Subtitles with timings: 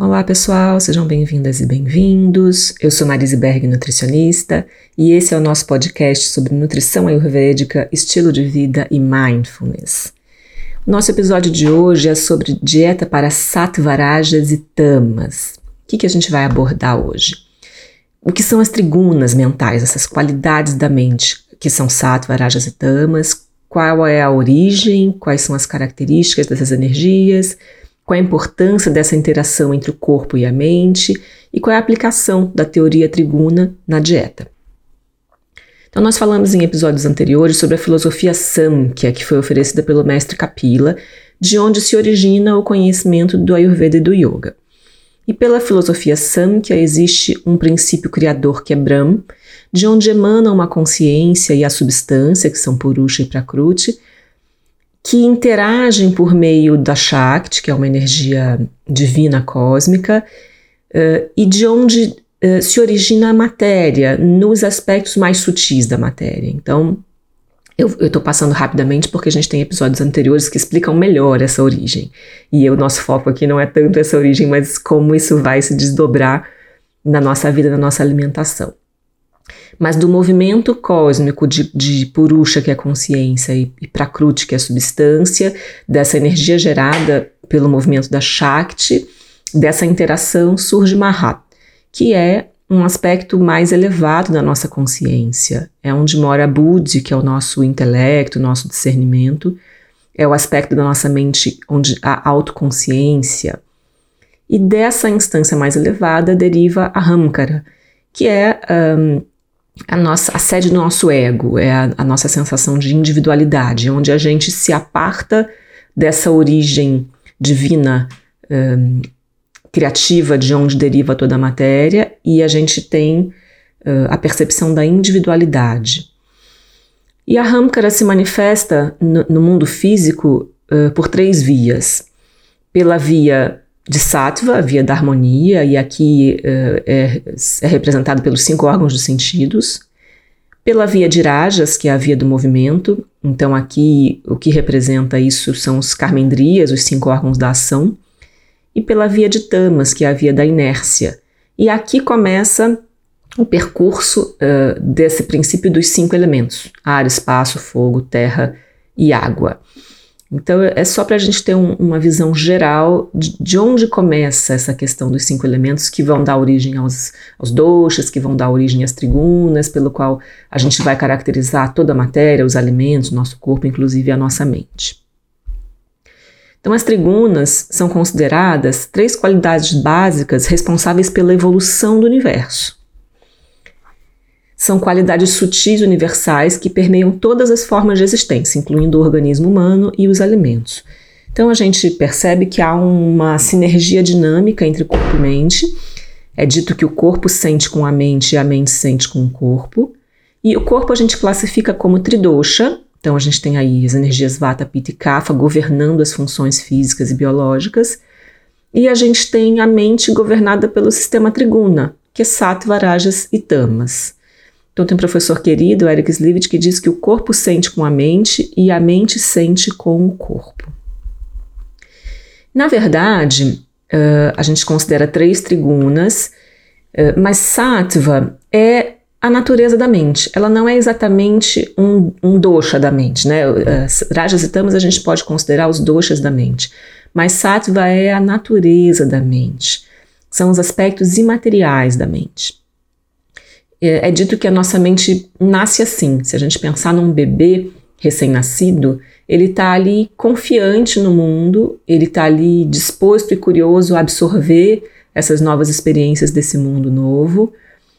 [0.00, 2.72] Olá pessoal, sejam bem-vindas e bem-vindos.
[2.80, 4.64] Eu sou Marise Berg, nutricionista,
[4.96, 10.12] e esse é o nosso podcast sobre nutrição ayurvédica, estilo de vida e mindfulness.
[10.86, 15.54] O nosso episódio de hoje é sobre dieta para sattvarajas e tamas.
[15.84, 17.34] O que, que a gente vai abordar hoje?
[18.22, 23.48] O que são as trigunas mentais, essas qualidades da mente, que são sattvarajas e tamas,
[23.68, 27.58] qual é a origem, quais são as características dessas energias,
[28.08, 31.12] qual a importância dessa interação entre o corpo e a mente
[31.52, 34.50] e qual é a aplicação da teoria triguna na dieta.
[35.90, 40.38] Então, nós falamos em episódios anteriores sobre a filosofia Samkhya, que foi oferecida pelo mestre
[40.38, 40.96] Kapila,
[41.38, 44.56] de onde se origina o conhecimento do Ayurveda e do Yoga.
[45.26, 49.18] E pela filosofia Samkhya existe um princípio criador que é Brahm,
[49.70, 53.98] de onde emana uma consciência e a substância, que são Purusha e Prakruti,
[55.08, 60.22] que interagem por meio da Shakti, que é uma energia divina cósmica,
[60.94, 66.50] uh, e de onde uh, se origina a matéria, nos aspectos mais sutis da matéria.
[66.50, 66.98] Então,
[67.78, 72.10] eu estou passando rapidamente porque a gente tem episódios anteriores que explicam melhor essa origem.
[72.52, 75.74] E o nosso foco aqui não é tanto essa origem, mas como isso vai se
[75.74, 76.46] desdobrar
[77.02, 78.74] na nossa vida, na nossa alimentação
[79.78, 84.58] mas do movimento cósmico de, de Purusha, que é consciência, e, e Prakruti, que é
[84.58, 85.54] substância,
[85.88, 89.06] dessa energia gerada pelo movimento da Shakti,
[89.54, 91.40] dessa interação surge Mahat,
[91.90, 95.70] que é um aspecto mais elevado da nossa consciência.
[95.82, 99.56] É onde mora Buddhi, que é o nosso intelecto, nosso discernimento,
[100.14, 103.60] é o aspecto da nossa mente onde a autoconsciência.
[104.50, 107.64] E dessa instância mais elevada deriva a Hamkara,
[108.12, 108.60] que é
[108.98, 109.22] um,
[109.86, 114.10] a, nossa, a sede do nosso ego, é a, a nossa sensação de individualidade, onde
[114.10, 115.48] a gente se aparta
[115.96, 117.08] dessa origem
[117.40, 118.08] divina,
[118.50, 119.02] um,
[119.70, 123.32] criativa, de onde deriva toda a matéria, e a gente tem
[123.84, 126.10] uh, a percepção da individualidade.
[127.26, 132.06] E a Hamkara se manifesta no, no mundo físico uh, por três vias.
[132.72, 137.22] Pela via de Sattva, a via da harmonia, e aqui uh, é,
[137.62, 139.80] é, representado pelos cinco órgãos dos sentidos,
[140.62, 145.18] pela via de Rajas, que é a via do movimento, então aqui o que representa
[145.18, 147.96] isso são os karmendrias, os cinco órgãos da ação,
[148.74, 151.18] e pela via de Tamas, que é a via da inércia.
[151.56, 152.78] E aqui começa
[153.38, 158.54] o percurso uh, desse princípio dos cinco elementos: ar, espaço, fogo, terra
[158.96, 159.60] e água.
[160.30, 164.52] Então é só para a gente ter um, uma visão geral de, de, onde começa
[164.52, 167.50] essa questão dos cinco elementos que vão dar origem aos, aos
[168.10, 172.44] que vão dar origem às trigunas, pelo qual a gente vai caracterizar toda a matéria,
[172.44, 175.02] os alimentos, nosso corpo, inclusive a nossa mente.
[176.60, 182.77] Então, as trigunas são consideradas três qualidades básicas responsáveis pela evolução do universo
[184.58, 189.92] são qualidades sutis universais que permeiam todas as formas de existência, incluindo o organismo humano
[189.96, 190.82] e os alimentos.
[191.32, 195.72] Então a gente percebe que há uma sinergia dinâmica entre corpo e mente.
[196.36, 199.30] É dito que o corpo sente com a mente e a mente sente com o
[199.30, 199.92] corpo.
[200.42, 204.38] E o corpo a gente classifica como tridosha, então a gente tem aí as energias
[204.38, 208.00] Vata, Pitta e Kapha governando as funções físicas e biológicas.
[208.74, 213.38] E a gente tem a mente governada pelo sistema triguna, que é Sattva, Rajas e
[213.38, 214.17] Tamas.
[214.78, 217.90] Então tem um professor querido, Eric Slivit, que diz que o corpo sente com a
[217.90, 220.72] mente e a mente sente com o corpo.
[222.54, 223.60] Na verdade,
[223.92, 226.30] uh, a gente considera três trigunas,
[226.96, 230.30] uh, mas sattva é a natureza da mente.
[230.32, 233.42] Ela não é exatamente um, um dosha da mente, né?
[234.14, 236.70] Rajas e tamas a gente pode considerar os doshas da mente,
[237.12, 239.82] mas sattva é a natureza da mente.
[240.30, 242.57] São os aspectos imateriais da mente.
[243.80, 246.22] É, é dito que a nossa mente nasce assim.
[246.24, 252.24] Se a gente pensar num bebê recém-nascido, ele está ali confiante no mundo, ele está
[252.24, 254.84] ali disposto e curioso a absorver
[255.14, 257.52] essas novas experiências desse mundo novo.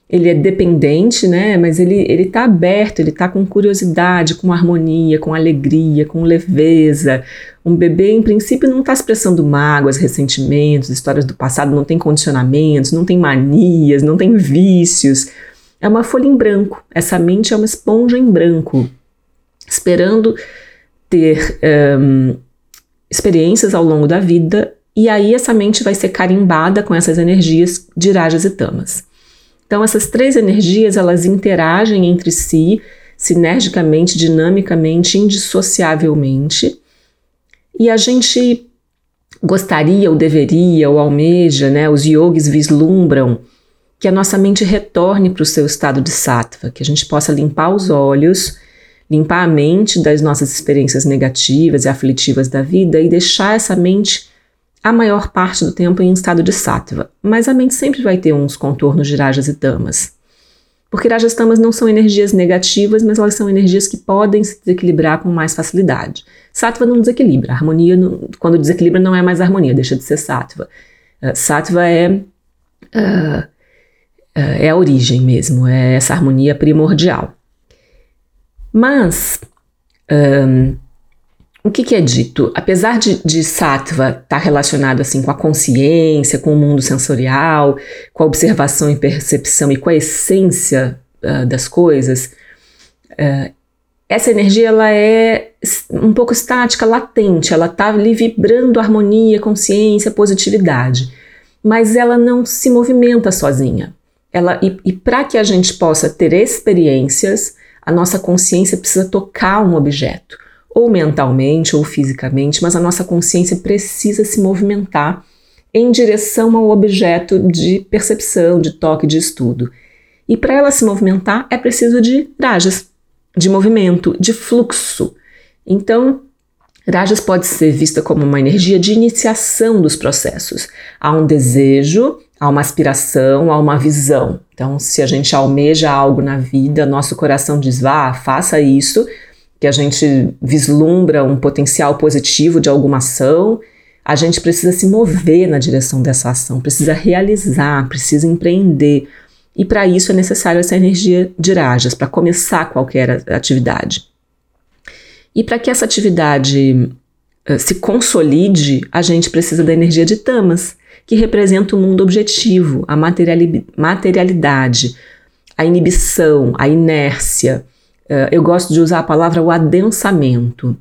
[0.10, 1.56] Ele é dependente, né?
[1.56, 7.24] Mas ele ele está aberto, ele está com curiosidade, com harmonia, com alegria, com leveza.
[7.64, 12.92] Um bebê, em princípio, não está expressando mágoas, ressentimentos, histórias do passado, não tem condicionamentos,
[12.92, 15.30] não tem manias, não tem vícios
[15.82, 16.84] é uma folha em branco.
[16.92, 18.90] Essa mente é uma esponja em branco,
[19.68, 20.36] esperando
[21.10, 21.60] ter
[22.00, 22.36] um,
[23.10, 27.88] experiências ao longo da vida, e aí essa mente vai ser carimbada com essas energias
[27.96, 29.04] de rajas e tamas.
[29.66, 32.82] Então essas três energias elas interagem entre si
[33.16, 36.80] sinergicamente, dinamicamente, indissociavelmente,
[37.78, 38.66] e a gente
[39.44, 43.40] gostaria ou deveria ou almeja, né, os yogis vislumbram
[44.00, 47.34] que a nossa mente retorne para o seu estado de sattva, que a gente possa
[47.34, 48.58] limpar os olhos,
[49.12, 54.30] limpar a mente das nossas experiências negativas e aflitivas da vida e deixar essa mente
[54.82, 57.12] a maior parte do tempo em estado de sattva.
[57.22, 60.14] Mas a mente sempre vai ter uns contornos de rajas e tamas.
[60.90, 64.60] Porque rajas e tamas não são energias negativas, mas elas são energias que podem se
[64.60, 66.24] desequilibrar com mais facilidade.
[66.54, 67.52] Sattva não desequilibra.
[67.52, 70.70] A harmonia, não, quando desequilibra, não é mais harmonia, deixa de ser sattva.
[71.22, 72.10] Uh, sattva é.
[72.10, 73.59] Uh,
[74.36, 77.34] é, é a origem mesmo, é essa harmonia primordial.
[78.72, 79.40] Mas,
[80.12, 80.76] um,
[81.64, 82.52] o que, que, é dito?
[82.56, 87.78] Apesar de, de sattva estar tá relacionado assim com a consciência, com o mundo sensorial,
[88.14, 92.32] com a observação e percepção e com a essência uh, das coisas,
[93.12, 93.54] uh,
[94.08, 95.52] essa energia ela é
[95.92, 101.14] um pouco estática, latente, ela está ali vibrando harmonia, consciência, positividade,
[101.64, 103.94] mas ela não se movimenta sozinha.
[104.32, 109.66] Ela, e, e para que a gente possa ter experiências, a nossa consciência precisa tocar
[109.66, 110.38] um objeto,
[110.70, 115.26] ou mentalmente ou fisicamente, mas a nossa consciência precisa se movimentar
[115.74, 119.72] em direção ao objeto de percepção, de toque, de estudo.
[120.28, 122.88] E para ela se movimentar é preciso de rajas,
[123.36, 125.16] de movimento, de fluxo.
[125.66, 126.22] Então,
[126.92, 130.68] Rajas pode ser vista como uma energia de iniciação dos processos.
[131.00, 134.40] Há um desejo, há uma aspiração, há uma visão.
[134.54, 139.06] Então, se a gente almeja algo na vida, nosso coração diz, vá, faça isso,
[139.60, 143.60] que a gente vislumbra um potencial positivo de alguma ação,
[144.06, 149.08] a gente precisa se mover na direção dessa ação, precisa realizar, precisa empreender.
[149.56, 154.08] E para isso é necessário essa energia de rajas, para começar qualquer atividade.
[155.36, 156.90] E para que essa atividade
[157.50, 160.76] uh, se consolide, a gente precisa da energia de tamas,
[161.10, 164.96] que representa o mundo objetivo, a materiali materialidade,
[165.58, 167.66] a inibição, a inércia.
[168.06, 170.78] Uh, eu gosto de usar a palavra o adensamento.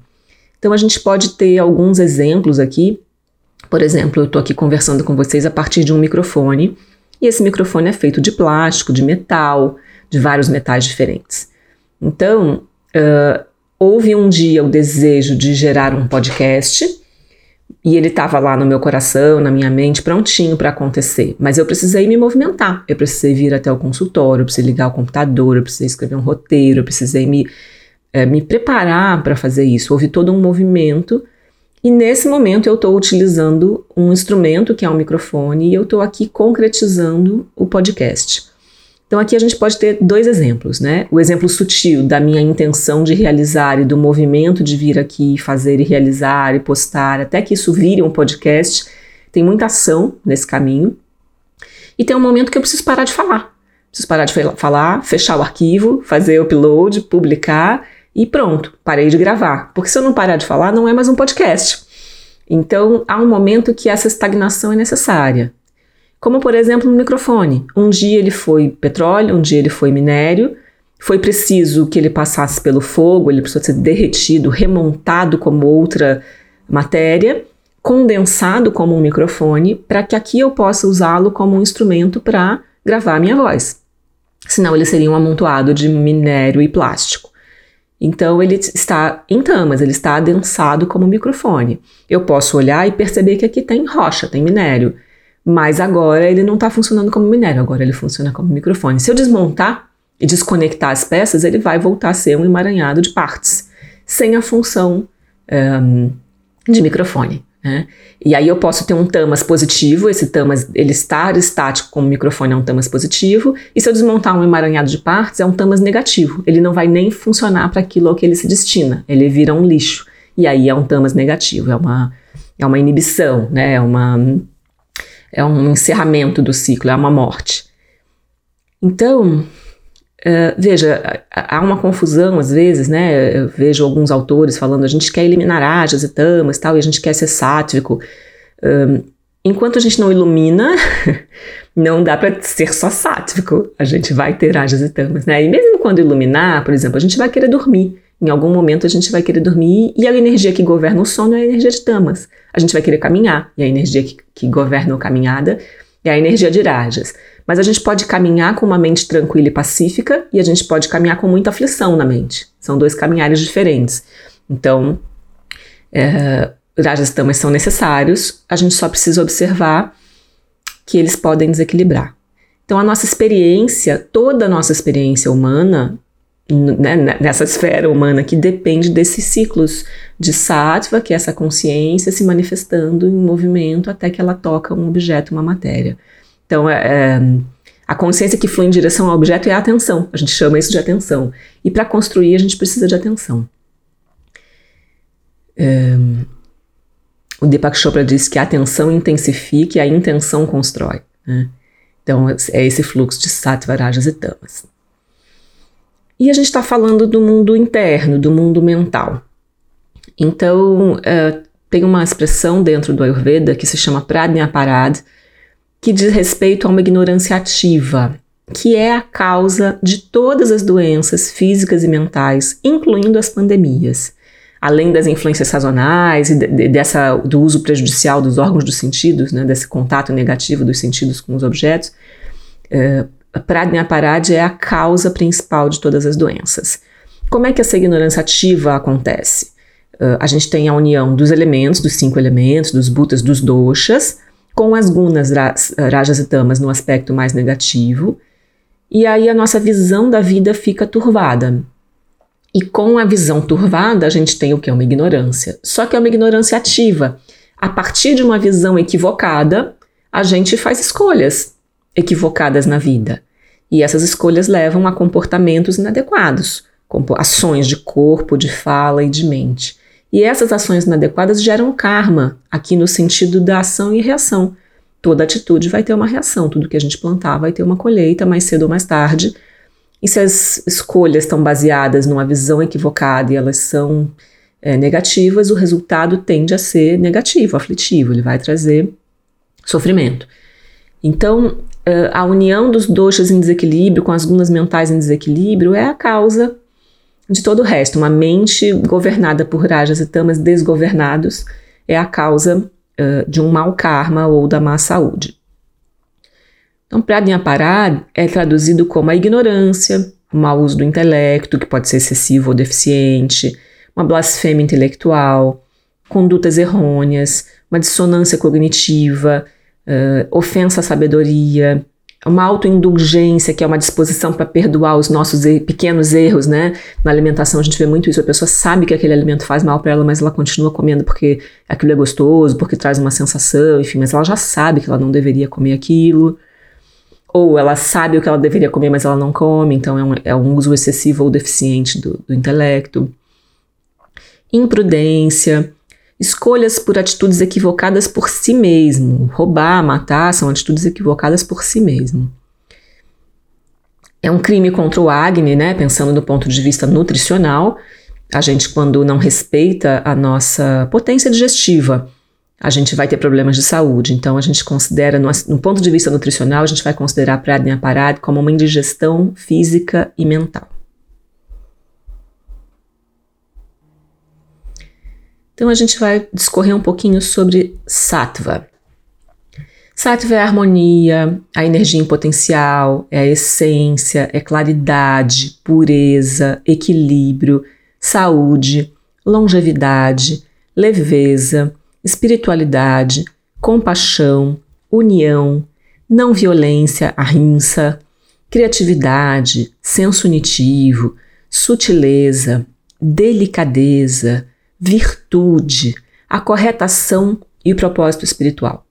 [0.59, 3.01] Então a gente pode ter alguns exemplos aqui.
[3.71, 6.77] Por exemplo, eu estou aqui conversando com vocês a partir de um microfone,
[7.23, 9.77] e esse microfone é feito de plástico, de metal,
[10.11, 11.49] de vários metais diferentes.
[12.03, 12.65] Então,
[12.95, 13.45] uh,
[13.79, 16.87] houve um dia o desejo de gerar um podcast
[17.85, 21.37] e ele estava lá no meu coração, na minha mente, prontinho para acontecer.
[21.39, 22.85] Mas eu precisei me movimentar.
[22.89, 26.21] Eu precisei vir até o consultório, eu precisei ligar o computador, eu precisei escrever um
[26.21, 27.49] roteiro, eu precisei me,
[28.13, 29.93] é, me preparar para fazer isso.
[29.93, 31.25] Houve todo um movimento.
[31.83, 36.01] E nesse momento eu estou utilizando um instrumento que é um microfone e eu estou
[36.01, 38.49] aqui concretizando o podcast.
[39.09, 41.09] Então aqui a gente pode ter dois exemplos, né?
[41.11, 45.81] O exemplo sutil da minha intenção de realizar e do movimento de vir aqui fazer
[45.81, 48.87] e realizar e postar, até que isso vire um podcast.
[49.33, 50.95] Tem muita ação nesse caminho.
[51.99, 53.57] E tem um momento que eu preciso parar de falar.
[53.91, 59.17] Preciso parar de falar, fechar o arquivo, fazer o upload, publicar e pronto, parei de
[59.17, 59.73] gravar.
[59.73, 61.83] Porque se eu não parar de falar, não é mais um podcast.
[62.49, 65.55] Então há um momento que essa estagnação é necessária.
[66.21, 67.65] Como, por exemplo, no microfone.
[67.77, 70.57] Um dia ele foi petróleo, um dia ele foi minério.
[71.01, 76.23] Foi preciso que ele passasse pelo fogo, ele precisou ser derretido, remontado como outra
[76.69, 77.45] matéria,
[77.81, 83.15] condensado como um microfone, para que aqui eu possa usá-lo como um instrumento para gravar
[83.15, 83.81] a minha voz.
[84.47, 87.31] Senão ele seria um amontoado de minério e plástico.
[88.01, 91.81] Então ele está em tamas, ele está adensado como um microfone.
[92.09, 94.97] Eu posso olhar e perceber que aqui tem rocha, tem minério.
[95.45, 99.01] Mas agora ele não está funcionando como minério, agora ele funciona como microfone.
[99.01, 99.89] Se eu desmontar
[100.21, 103.71] e desconectar as peças, ele vai voltar a ser um emaranhado de partes,
[104.05, 105.09] sem a função
[105.51, 106.11] um,
[106.69, 107.45] de microfone.
[107.63, 107.87] Né?
[108.25, 112.53] E aí eu posso ter um tamas positivo, esse tamas ele estar estático como microfone
[112.53, 115.81] é um tamas positivo, e se eu desmontar um emaranhado de partes é um tamas
[115.81, 119.53] negativo, ele não vai nem funcionar para aquilo ao que ele se destina, ele vira
[119.53, 122.13] um lixo, e aí é um tamas negativo, é uma,
[122.59, 123.75] é uma inibição, né?
[123.75, 124.19] é uma
[125.33, 127.67] é um encerramento do ciclo, é uma morte.
[128.83, 133.37] Então, uh, veja, há uma confusão às vezes, né?
[133.37, 136.83] Eu vejo alguns autores falando a gente quer eliminar ajas e tamas tal, e a
[136.83, 138.01] gente quer ser sátrico.
[138.63, 139.03] Um,
[139.45, 140.75] enquanto a gente não ilumina,
[141.75, 143.71] não dá para ser só sátrico.
[143.79, 145.43] A gente vai ter ajas e tamas, né?
[145.43, 148.01] E mesmo quando iluminar, por exemplo, a gente vai querer dormir.
[148.21, 151.35] Em algum momento a gente vai querer dormir e a energia que governa o sono
[151.35, 152.29] é a energia de tamas.
[152.53, 155.59] A gente vai querer caminhar e a energia que, que governa a caminhada
[156.05, 157.15] é a energia de rajas.
[157.47, 160.89] Mas a gente pode caminhar com uma mente tranquila e pacífica e a gente pode
[160.89, 162.47] caminhar com muita aflição na mente.
[162.61, 164.03] São dois caminhares diferentes.
[164.51, 164.99] Então,
[165.93, 169.97] é, rajas tamas são necessários, a gente só precisa observar
[170.85, 172.17] que eles podem desequilibrar.
[172.65, 175.99] Então, a nossa experiência, toda a nossa experiência humana,
[177.21, 179.85] nessa esfera humana que depende desses ciclos
[180.19, 184.89] de sattva, que é essa consciência se manifestando em movimento até que ela toca um
[184.89, 185.99] objeto, uma matéria.
[186.47, 187.21] Então, é, é,
[187.87, 190.09] a consciência que flui em direção ao objeto é a atenção.
[190.11, 191.31] A gente chama isso de atenção.
[191.63, 193.47] E para construir, a gente precisa de atenção.
[195.55, 195.99] É,
[197.43, 201.03] o Deepak Chopra diz que a atenção intensifica e a intenção constrói.
[201.27, 201.51] Né?
[202.03, 204.65] Então, é esse fluxo de sattva, rajas e tamas.
[206.19, 209.23] E a gente está falando do mundo interno, do mundo mental.
[210.19, 211.39] Então, é,
[211.71, 214.99] tem uma expressão dentro do Ayurveda que se chama Pradnyaparad,
[215.81, 218.17] que diz respeito a uma ignorância ativa,
[218.53, 224.13] que é a causa de todas as doenças físicas e mentais, incluindo as pandemias.
[224.61, 229.31] Além das influências sazonais e de, de, dessa, do uso prejudicial dos órgãos dos sentidos,
[229.31, 231.93] né, desse contato negativo dos sentidos com os objetos,
[233.33, 236.81] é, Pradnyaparad é a causa principal de todas as doenças.
[237.31, 239.53] Como é que essa ignorância ativa acontece?
[239.95, 244.19] Uh, a gente tem a união dos elementos, dos cinco elementos, dos bhutas, dos doshas,
[244.55, 245.31] com as gunas,
[245.91, 248.19] rajas e tamas no aspecto mais negativo,
[248.91, 251.63] e aí a nossa visão da vida fica turvada.
[252.55, 254.71] E com a visão turvada, a gente tem o que?
[254.71, 255.59] Uma ignorância.
[255.63, 257.21] Só que é uma ignorância ativa.
[257.57, 259.77] A partir de uma visão equivocada,
[260.11, 261.55] a gente faz escolhas
[261.99, 263.23] equivocadas na vida.
[263.71, 266.65] E essas escolhas levam a comportamentos inadequados,
[267.19, 269.77] ações de corpo, de fala e de mente.
[270.13, 274.57] E essas ações inadequadas geram karma, aqui no sentido da ação e reação.
[275.03, 278.25] Toda atitude vai ter uma reação, tudo que a gente plantar vai ter uma colheita
[278.25, 279.35] mais cedo ou mais tarde.
[280.01, 284.11] E se as escolhas estão baseadas numa visão equivocada e elas são
[284.63, 288.89] é, negativas, o resultado tende a ser negativo, aflitivo, ele vai trazer
[289.67, 290.27] sofrimento.
[291.03, 291.59] Então,
[292.13, 296.57] a união dos doshas em desequilíbrio com as gunas mentais em desequilíbrio é a causa
[297.29, 297.99] de todo o resto.
[297.99, 301.45] Uma mente governada por rajas e tamas desgovernados
[301.87, 305.39] é a causa uh, de um mau karma ou da má saúde.
[306.87, 311.99] Então, Pradnyaparad é traduzido como a ignorância, o mau uso do intelecto, que pode ser
[311.99, 313.59] excessivo ou deficiente,
[313.95, 315.65] uma blasfêmia intelectual,
[316.09, 319.45] condutas errôneas, uma dissonância cognitiva,
[319.89, 321.85] uh, ofensa à sabedoria,
[322.27, 326.75] uma autoindulgência, que é uma disposição para perdoar os nossos pequenos erros, né?
[327.05, 329.81] Na alimentação a gente vê muito isso, a pessoa sabe que aquele alimento faz mal
[329.81, 333.99] para ela, mas ela continua comendo porque aquilo é gostoso, porque traz uma sensação, enfim,
[333.99, 336.39] mas ela já sabe que ela não deveria comer aquilo.
[337.33, 340.15] Ou ela sabe o que ela deveria comer, mas ela não come, então é um,
[340.25, 343.13] é um uso excessivo ou deficiente do, do intelecto.
[344.53, 345.73] Imprudência,
[346.19, 349.31] Escolhas por atitudes equivocadas por si mesmo.
[349.33, 352.31] Roubar, matar são atitudes equivocadas por si mesmo.
[354.21, 355.75] É um crime contra o Agni, né?
[355.75, 357.79] Pensando do ponto de vista nutricional.
[358.35, 362.11] A gente, quando não respeita a nossa potência digestiva,
[362.61, 364.13] a gente vai ter problemas de saúde.
[364.13, 367.39] Então, a gente considera, no, no ponto de vista nutricional, a gente vai considerar a
[367.39, 370.69] Pradnya Parad como uma indigestão física e mental.
[375.59, 378.69] Então a gente vai discorrer um pouquinho sobre sattva.
[379.93, 387.65] Sattva é a harmonia, a energia em potencial, é a essência, é claridade, pureza, equilíbrio,
[387.99, 388.95] saúde,
[389.27, 390.45] longevidade,
[390.77, 391.75] leveza,
[392.05, 393.25] espiritualidade,
[393.61, 395.67] compaixão, união,
[396.09, 397.99] não violência, ahimsa,
[398.49, 401.17] criatividade, senso unitivo,
[401.51, 402.65] sutileza,
[403.03, 404.47] delicadeza,
[404.79, 405.95] virtude,
[406.29, 408.85] a corretação e o propósito espiritual.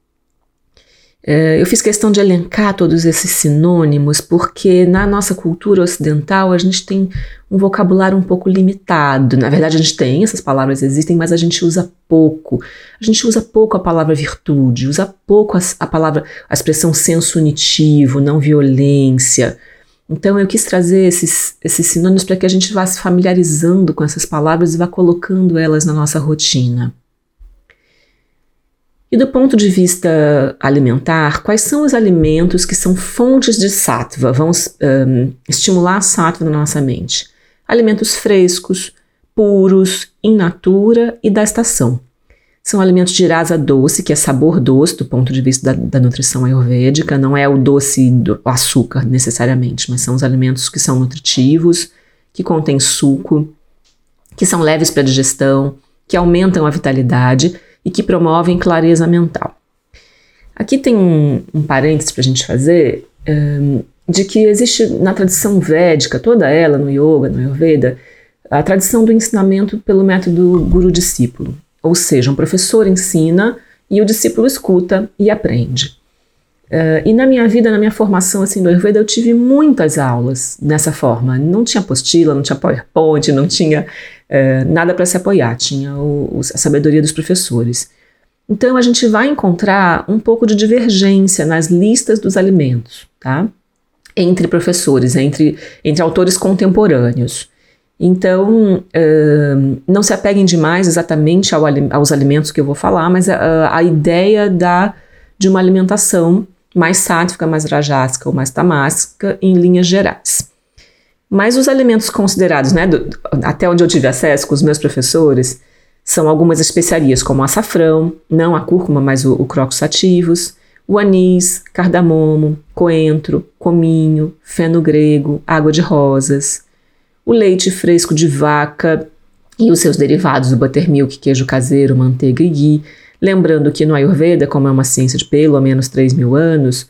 [1.30, 6.58] É, eu fiz questão de elencar todos esses sinônimos porque na nossa cultura ocidental a
[6.58, 7.10] gente tem
[7.52, 9.36] um vocabulário um pouco limitado.
[9.36, 12.64] Na verdade, a gente tem, essas palavras existem, mas a gente usa pouco.
[13.02, 17.40] A gente usa pouco a palavra virtude, usa pouco a, a palavra, a expressão senso
[17.40, 19.58] unitivo, não violência.
[20.10, 24.04] Então eu quis trazer esses, esses sinônimos para que a gente vá se familiarizando com
[24.04, 26.94] essas palavras e vá colocando elas na nossa rotina.
[29.12, 34.34] E do ponto de vista alimentar, quais são os alimentos que são fontes de sattva,
[34.34, 37.30] vão um, estimular a sattva na nossa mente?
[37.66, 38.94] Alimentos frescos,
[39.34, 42.02] puros, in natura e da estação.
[42.68, 46.00] São alimentos de rasa doce, que é sabor doce do ponto de vista da, da
[46.02, 51.00] nutrição ayurvédica, não é o doce do açúcar necessariamente, mas são os alimentos que são
[51.00, 51.92] nutritivos,
[52.34, 53.48] que contêm suco,
[54.36, 59.56] que são leves para digestão, que aumentam a vitalidade e que promovem clareza mental.
[60.54, 65.58] Aqui tem um, um parênteses para a gente fazer um, de que existe na tradição
[65.62, 67.98] védica, toda ela, no yoga, no ayurveda,
[68.52, 71.56] a tradição do ensinamento pelo método guru-discípulo.
[71.88, 73.58] Ou seja, um professor ensina
[73.90, 75.98] e o discípulo escuta e aprende.
[76.66, 80.58] Uh, e na minha vida, na minha formação assim do Ayurveda, eu tive muitas aulas
[80.62, 81.38] dessa forma.
[81.38, 83.86] Não tinha apostila, não tinha PowerPoint, não tinha
[84.30, 87.90] uh, nada para se apoiar, tinha o, a sabedoria dos professores.
[88.50, 93.48] Então a gente vai encontrar um pouco de divergência nas listas dos alimentos, tá?
[94.16, 97.50] Entre professores, entre, entre autores contemporâneos.
[98.00, 103.28] Então, uh, não se apeguem demais exatamente ao, aos alimentos que eu vou falar, mas
[103.28, 104.94] a, a ideia da,
[105.38, 110.52] de uma alimentação mais sátrica, mais rajásica ou mais tamásica em linhas gerais.
[111.30, 113.10] Mas os alimentos considerados, né, do,
[113.44, 115.60] até onde eu tive acesso com os meus professores,
[116.04, 120.56] são algumas especiarias como açafrão, não a cúrcuma, mas o, o crocus sativos,
[120.88, 126.64] o anis, cardamomo, coentro, cominho, feno grego, água de rosas,
[127.28, 129.08] o leite fresco de vaca
[129.60, 132.84] e os seus derivados, o buttermilk, queijo caseiro, manteiga e ghee,
[133.22, 136.84] Lembrando que no Ayurveda, como é uma ciência de pelo menos 3 mil anos,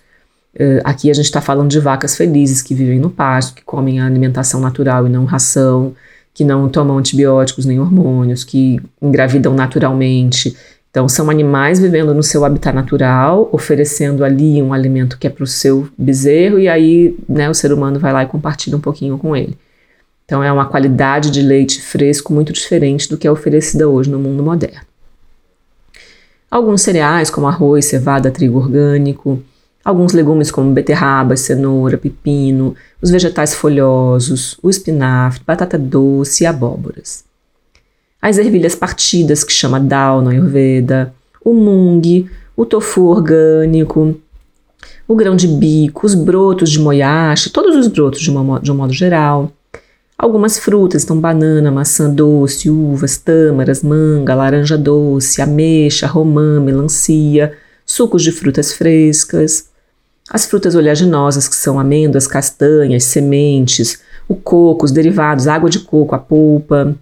[0.56, 4.00] uh, aqui a gente está falando de vacas felizes que vivem no pasto, que comem
[4.00, 5.94] a alimentação natural e não ração,
[6.34, 10.56] que não tomam antibióticos nem hormônios, que engravidam naturalmente.
[10.92, 15.44] Então, são animais vivendo no seu habitat natural, oferecendo ali um alimento que é para
[15.44, 19.18] o seu bezerro, e aí né, o ser humano vai lá e compartilha um pouquinho
[19.18, 19.58] com ele.
[20.28, 24.20] Então, é uma qualidade de leite fresco muito diferente do que é oferecida hoje no
[24.20, 24.82] mundo moderno.
[26.52, 29.42] Alguns cereais, como arroz, cevada, trigo orgânico,
[29.86, 37.24] alguns legumes como beterraba, cenoura, pepino, os vegetais folhosos, o espinafre, batata doce e abóboras.
[38.22, 44.14] As ervilhas partidas, que chama dal no Ayurveda, o mung, o tofu orgânico,
[45.08, 48.76] o grão de bico, os brotos de moyashi, todos os brotos de, uma, de um
[48.76, 49.54] modo geral,
[50.18, 58.24] Algumas frutas, então banana, maçã doce, uvas, tâmaras, manga, laranja doce, ameixa, romã, melancia, sucos
[58.24, 59.70] de frutas frescas,
[60.28, 66.16] as frutas oleaginosas, que são amêndoas, castanhas, sementes, o coco, os derivados, água de coco,
[66.16, 66.96] a polpa,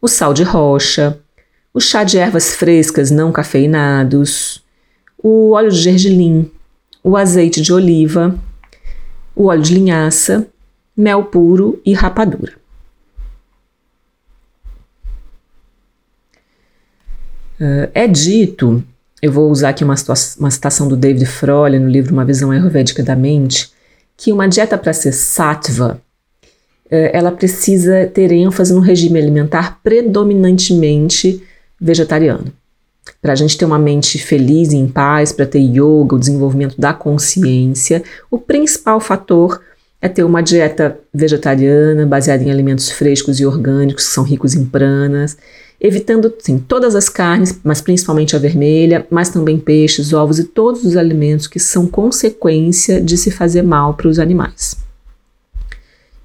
[0.00, 1.18] o sal de rocha,
[1.74, 4.64] o chá de ervas frescas não cafeinados,
[5.18, 6.48] o óleo de gergelim,
[7.02, 8.38] o azeite de oliva,
[9.34, 10.46] o óleo de linhaça,
[11.00, 12.52] mel puro e rapadura.
[17.60, 18.82] Uh, é dito,
[19.20, 19.94] eu vou usar aqui uma,
[20.38, 23.70] uma citação do David Frolle no livro Uma Visão Ayurvédica da Mente,
[24.16, 26.00] que uma dieta para ser sattva,
[26.86, 31.42] uh, ela precisa ter ênfase no regime alimentar predominantemente
[31.80, 32.52] vegetariano.
[33.20, 36.80] Para a gente ter uma mente feliz e em paz, para ter yoga, o desenvolvimento
[36.80, 39.60] da consciência, o principal fator
[40.02, 44.64] é ter uma dieta vegetariana baseada em alimentos frescos e orgânicos que são ricos em
[44.64, 45.36] pranas,
[45.80, 50.84] evitando sim, todas as carnes, mas principalmente a vermelha, mas também peixes, ovos e todos
[50.84, 54.76] os alimentos que são consequência de se fazer mal para os animais.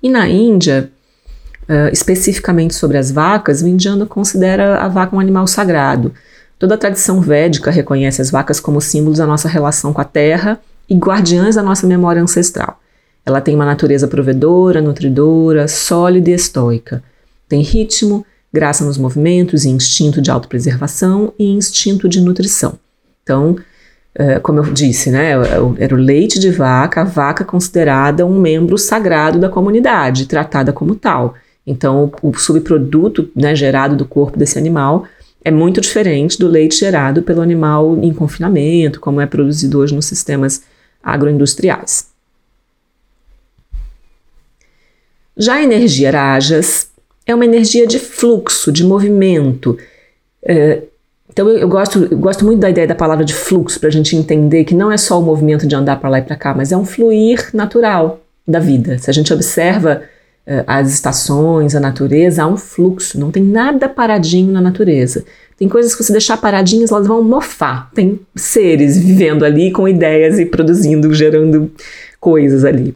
[0.01, 0.91] E na Índia,
[1.63, 6.13] uh, especificamente sobre as vacas, o indiano considera a vaca um animal sagrado.
[6.57, 10.59] Toda a tradição védica reconhece as vacas como símbolos da nossa relação com a terra
[10.89, 12.79] e guardiãs da nossa memória ancestral.
[13.25, 17.03] Ela tem uma natureza provedora, nutridora, sólida e estoica.
[17.49, 22.77] Tem ritmo, graça nos movimentos e instinto de autopreservação e instinto de nutrição.
[23.23, 23.57] Então,
[24.13, 25.31] é, como eu disse, né,
[25.77, 30.95] era o leite de vaca, a vaca considerada um membro sagrado da comunidade, tratada como
[30.95, 31.35] tal.
[31.67, 35.05] Então, o, subproduto né, gerado do corpo desse animal
[35.43, 40.05] é muito diferente do leite gerado pelo animal em confinamento, como é produzido hoje nos
[40.05, 40.63] sistemas
[41.03, 42.14] agroindustriais.
[45.37, 46.89] Já a energia Rajas
[47.25, 49.77] é uma energia de fluxo, de movimento.
[50.43, 50.83] É,
[51.31, 53.91] então eu, eu, gosto, eu gosto muito da ideia da palavra de fluxo para a
[53.91, 56.53] gente entender que não é só o movimento de andar para lá e para cá,
[56.53, 58.97] mas é um fluir natural da vida.
[58.97, 60.03] Se a gente observa
[60.47, 65.25] uh, as estações, a natureza, há um fluxo, não tem nada paradinho na natureza.
[65.57, 67.89] Tem coisas que você deixar paradinhas, elas vão mofar.
[67.93, 71.71] Tem seres vivendo ali com ideias e produzindo, gerando
[72.19, 72.95] coisas ali.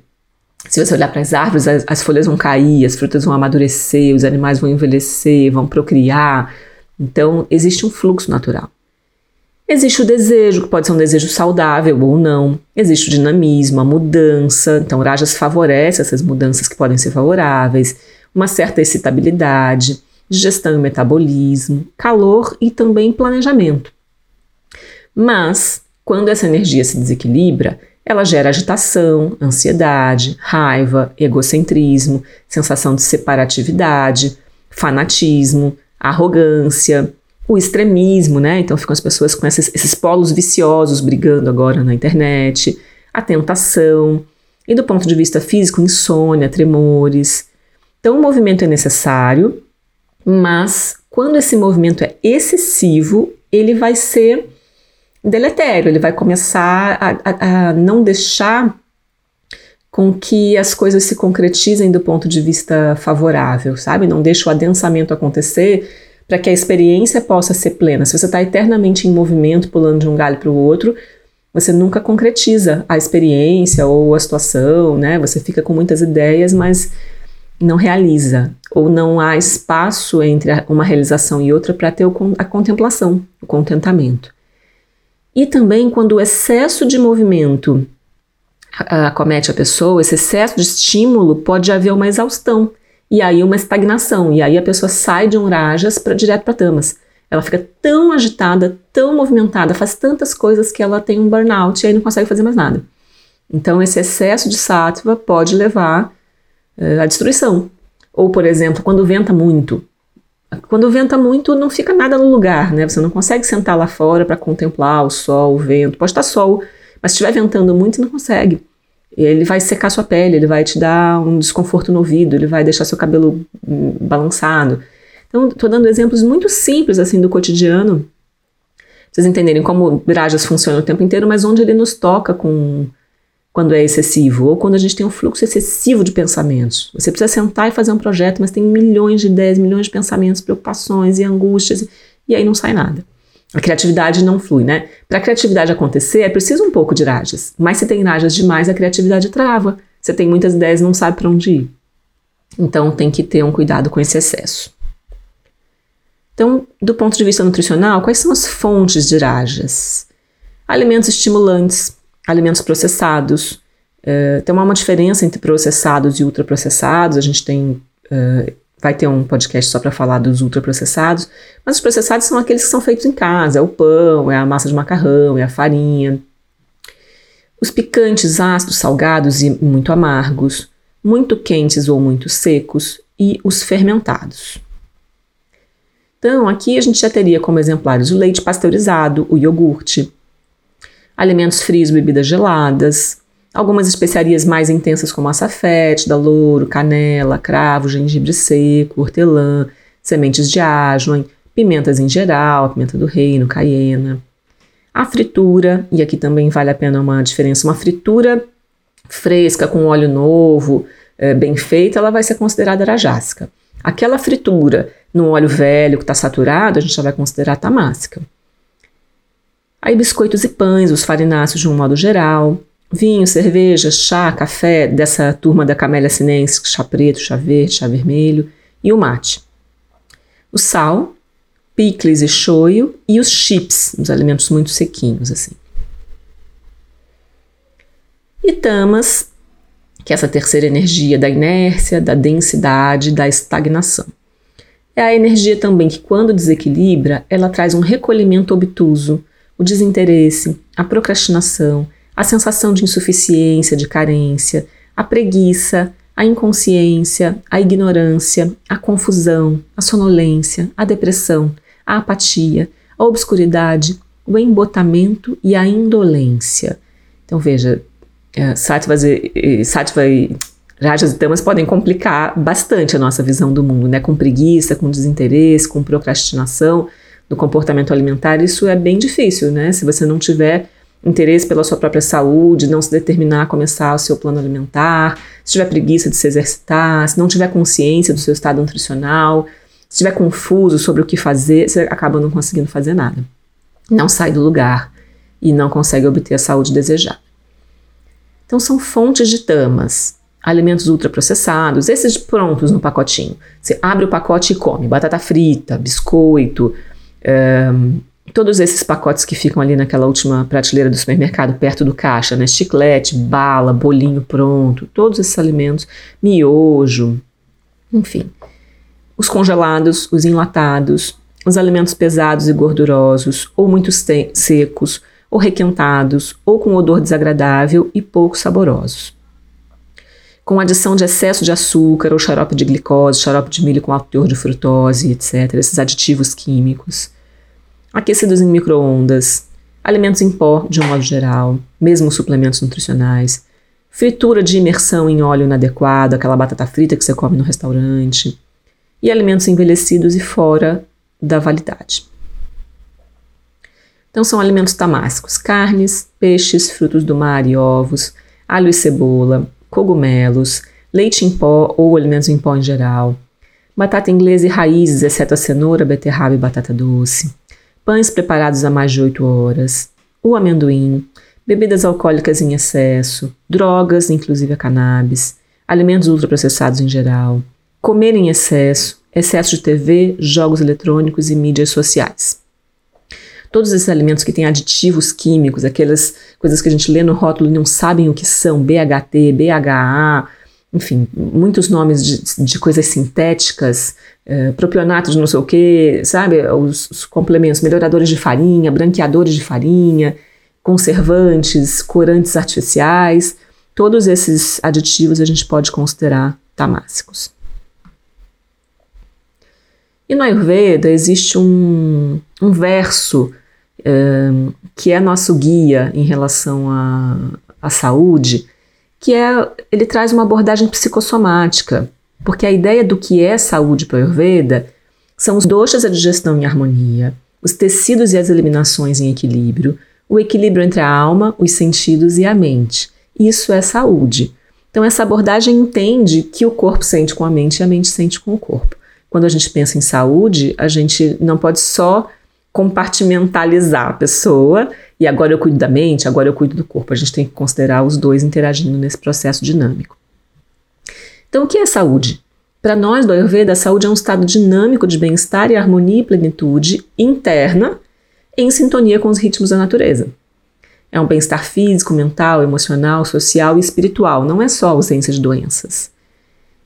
[0.67, 4.13] Se você olhar para as árvores, as, as, folhas vão cair, as frutas vão amadurecer,
[4.13, 6.53] os animais vão envelhecer, vão procriar.
[6.99, 8.69] Então, existe um fluxo natural.
[9.67, 12.59] Existe o desejo, que pode ser um desejo saudável ou não.
[12.75, 14.81] Existe o dinamismo, a mudança.
[14.83, 17.95] Então, Rajas favorece essas mudanças que podem ser favoráveis.
[18.33, 20.01] Uma certa excitabilidade.
[20.27, 23.91] digestão e metabolismo, calor e também planejamento.
[25.15, 34.35] Mas, quando essa energia se desequilibra, ela gera agitação, ansiedade, raiva, egocentrismo, sensação de separatividade,
[34.67, 37.13] fanatismo, arrogância,
[37.47, 38.61] o extremismo, né?
[38.61, 42.75] Então ficam as pessoas com esses, esses polos viciosos brigando agora na internet,
[43.13, 44.25] a tentação,
[44.67, 47.47] e do ponto de vista físico, insônia, tremores.
[47.99, 49.61] Então o movimento é necessário,
[50.25, 54.49] mas quando esse movimento é excessivo, ele vai ser
[55.23, 58.77] deletério, ele vai começar a, a, a não deixar
[59.91, 64.07] com que as coisas se concretizem do ponto de vista favorável, sabe?
[64.07, 65.89] Não deixa o adensamento acontecer
[66.27, 68.05] para que a experiência possa ser plena.
[68.05, 70.95] Se você está eternamente em movimento, pulando de um galho para o outro,
[71.51, 75.17] você nunca concretiza a experiência ou a situação, né?
[75.17, 76.91] Você fica com muitas ideias, mas
[77.59, 82.05] não realiza, ou não há espaço entre uma realização e outra para ter
[82.37, 84.33] a contemplação, o contentamento.
[85.35, 87.87] E também quando o excesso de movimento
[88.71, 92.71] acomete a pessoa, esse excesso de estímulo pode haver uma exaustão
[93.11, 96.53] e aí uma estagnação, e aí a pessoa sai de um rajas para direto para
[96.53, 96.97] tamas.
[97.31, 101.87] Ela fica tão agitada, tão movimentada, faz tantas coisas que ela tem um burnout e
[101.87, 102.83] aí não consegue fazer mais nada.
[103.51, 106.13] Então esse excesso de sattva pode levar
[106.77, 107.69] uh, à destruição.
[108.13, 109.83] Ou, por exemplo, quando venta muito.
[110.67, 112.87] Quando venta muito, não fica nada no lugar, né?
[112.87, 115.97] Você não consegue sentar lá fora para contemplar o sol, o vento.
[115.97, 116.63] Pode estar sol,
[117.01, 118.61] mas se estiver ventando muito, você não consegue
[119.17, 122.63] ele vai secar sua pele, ele vai te dar um desconforto no ouvido, ele vai
[122.63, 124.81] deixar seu cabelo hum, balançado.
[125.27, 127.99] Então, estou dando exemplos muito simples assim do cotidiano,
[128.77, 132.87] pra vocês entenderem como Rajas funciona o tempo inteiro, mas onde ele nos toca com
[133.51, 136.91] quando é excessivo, ou quando a gente tem um fluxo excessivo de pensamentos.
[136.93, 140.41] Você precisa sentar e fazer um projeto, mas tem milhões de ideias, milhões de pensamentos,
[140.41, 141.87] preocupações e angústias,
[142.27, 143.03] e aí não sai nada.
[143.53, 144.87] A criatividade não flui, né?
[145.07, 147.53] Para a criatividade acontecer, é preciso um pouco de rajas.
[147.57, 149.79] Mas se tem rajas demais, a criatividade trava.
[149.99, 151.71] Você tem muitas ideias e não sabe para onde ir.
[152.57, 154.71] Então tem que ter um cuidado com esse excesso.
[156.33, 160.07] Então, do ponto de vista nutricional, quais são as fontes de rajas?
[160.67, 163.61] Alimentos estimulantes, alimentos processados.
[164.01, 167.17] Uh, tem uma diferença entre processados e ultraprocessados.
[167.17, 171.29] A gente tem uh, vai ter um podcast só para falar dos ultraprocessados,
[171.65, 174.45] mas os processados são aqueles que são feitos em casa, é o pão, é a
[174.45, 176.19] massa de macarrão, é a farinha.
[177.61, 180.69] Os picantes, ácidos, salgados e muito amargos,
[181.03, 184.59] muito quentes ou muito secos e os fermentados.
[186.17, 190.11] Então, aqui a gente já teria como exemplares o leite pasteurizado, o iogurte,
[191.21, 193.19] alimentos frios, bebidas geladas,
[193.53, 199.67] Algumas especiarias mais intensas como açafete, louro, canela, cravo, gengibre seco, hortelã,
[200.03, 204.19] sementes de asnoen, pimentas em geral, pimenta do reino, caiena.
[204.93, 208.43] A fritura, e aqui também vale a pena uma diferença, uma fritura
[209.07, 210.85] fresca com óleo novo,
[211.17, 213.49] é, bem feita, ela vai ser considerada rajásica.
[213.83, 218.21] Aquela fritura no óleo velho que está saturado, a gente já vai considerar tamásica.
[219.81, 222.61] Aí biscoitos e pães, os farináceos de um modo geral,
[222.91, 228.51] vinho, cerveja, chá, café dessa turma da Camélia sinense, chá preto, chá verde, chá vermelho
[228.83, 229.41] e o mate.
[230.51, 231.13] O sal,
[231.75, 235.51] picles e shoyu e os chips, os alimentos muito sequinhos assim.
[238.43, 239.29] E tamas,
[240.03, 244.07] que é essa terceira energia da inércia, da densidade, da estagnação.
[244.95, 249.23] É a energia também que, quando desequilibra, ela traz um recolhimento obtuso,
[249.59, 257.59] o desinteresse, a procrastinação, a sensação de insuficiência, de carência, a preguiça, a inconsciência, a
[257.59, 261.53] ignorância, a confusão, a sonolência, a depressão,
[261.85, 266.79] a apatia, a obscuridade, o embotamento e a indolência.
[267.25, 267.81] Então veja,
[268.33, 270.35] é, sattvas e, sattva e
[270.81, 273.99] rajas e tamas podem complicar bastante a nossa visão do mundo, né?
[273.99, 276.87] Com preguiça, com desinteresse, com procrastinação
[277.29, 279.71] do comportamento alimentar, isso é bem difícil, né?
[279.71, 280.67] Se você não tiver
[281.05, 285.53] interesse pela sua própria saúde, não se determinar a começar o seu plano alimentar, se
[285.53, 289.45] tiver preguiça de se exercitar, se não tiver consciência do seu estado nutricional,
[289.87, 293.23] se estiver confuso sobre o que fazer, você acaba não conseguindo fazer nada.
[293.89, 294.91] Não sai do lugar
[295.41, 297.19] e não consegue obter a saúde desejada.
[298.45, 303.37] Então são fontes de tamas, alimentos ultraprocessados, esses prontos no pacotinho.
[303.61, 306.73] Você abre o pacote e come batata frita, biscoito,
[308.33, 312.45] todos esses pacotes que ficam ali naquela última prateleira do supermercado, perto do caixa, né?
[312.45, 315.87] Chiclete, bala, bolinho pronto, todos esses alimentos,
[316.21, 317.19] miojo,
[317.91, 318.29] enfim.
[319.17, 326.57] os congelados, os enlatados, os alimentos pesados e gordurosos, ou muito secos, ou requentados, ou
[326.59, 329.13] com odor desagradável e pouco saborosos.
[330.49, 334.07] Com adição de excesso de açúcar ou xarope de glicose, xarope de milho com alto
[334.09, 337.11] teor de frutose, etc., esses aditivos químicos.
[337.93, 339.45] Aquecidos em microondas,
[339.83, 343.45] alimentos em pó, de um modo geral, mesmo suplementos nutricionais,
[343.91, 348.39] fritura de imersão em óleo inadequado, aquela batata frita que você come no restaurante,
[349.03, 350.83] e alimentos envelhecidos e fora
[351.21, 352.07] da validade.
[354.09, 358.15] Então são alimentos tamássicos: carnes, peixes, frutos do mar e ovos,
[358.47, 360.61] alho e cebola, cogumelos,
[360.93, 363.15] leite em pó ou alimentos em pó em geral,
[363.75, 367.33] batata inglesa e raízes, exceto a cenoura, beterraba e batata doce,
[367.85, 369.89] pães preparados há mais de 8 horas,
[370.21, 371.07] o amendoim,
[371.47, 377.41] bebidas alcoólicas em excesso, drogas, inclusive a cannabis, alimentos ultraprocessados em geral,
[377.81, 382.39] comer em excesso, excesso de TV, jogos eletrônicos e mídias sociais.
[383.51, 387.49] Todos esses alimentos que têm aditivos químicos, aquelas coisas que a gente lê no rótulo
[387.49, 390.27] e não sabem o que são, BHT, BHA,
[390.71, 396.45] enfim, muitos nomes de, de coisas sintéticas, eh, propionato de não sei o que, sabe?
[396.47, 400.15] Os, os, complementos, melhoradores de farinha, branqueadores de farinha,
[400.61, 403.35] conservantes, corantes artificiais,
[403.73, 407.31] todos esses aditivos a gente pode considerar tamássicos.
[410.07, 413.33] E no Ayurveda existe um, um verso
[414.75, 417.17] que é nosso guia em relação à,
[417.61, 418.47] à saúde,
[418.99, 421.89] que é ele traz uma abordagem psicossomática,
[422.23, 424.67] porque a ideia do que é saúde para Ayurveda
[425.17, 430.19] são os doshas a digestão em harmonia, os tecidos e as eliminações em equilíbrio, o
[430.19, 432.89] equilíbrio entre a alma, os sentidos e a mente.
[433.17, 434.33] Isso é saúde.
[434.71, 438.19] Então, essa abordagem entende que o corpo sente com a mente e a mente sente
[438.19, 438.75] com o corpo.
[439.09, 442.07] Quando a gente pensa em saúde, a gente não pode só
[442.51, 446.93] compartimentalizar a pessoa e agora eu cuido da mente, agora eu cuido do corpo.
[446.93, 449.97] A gente tem que considerar os dois interagindo nesse processo dinâmico.
[451.29, 452.23] Então, o que é saúde?
[452.61, 456.03] Para nós do Ayurveda, a saúde é um estado dinâmico de bem-estar e harmonia e
[456.03, 457.79] plenitude interna
[458.37, 460.07] em sintonia com os ritmos da natureza.
[460.91, 465.91] É um bem-estar físico, mental, emocional, social e espiritual, não é só ausência de doenças.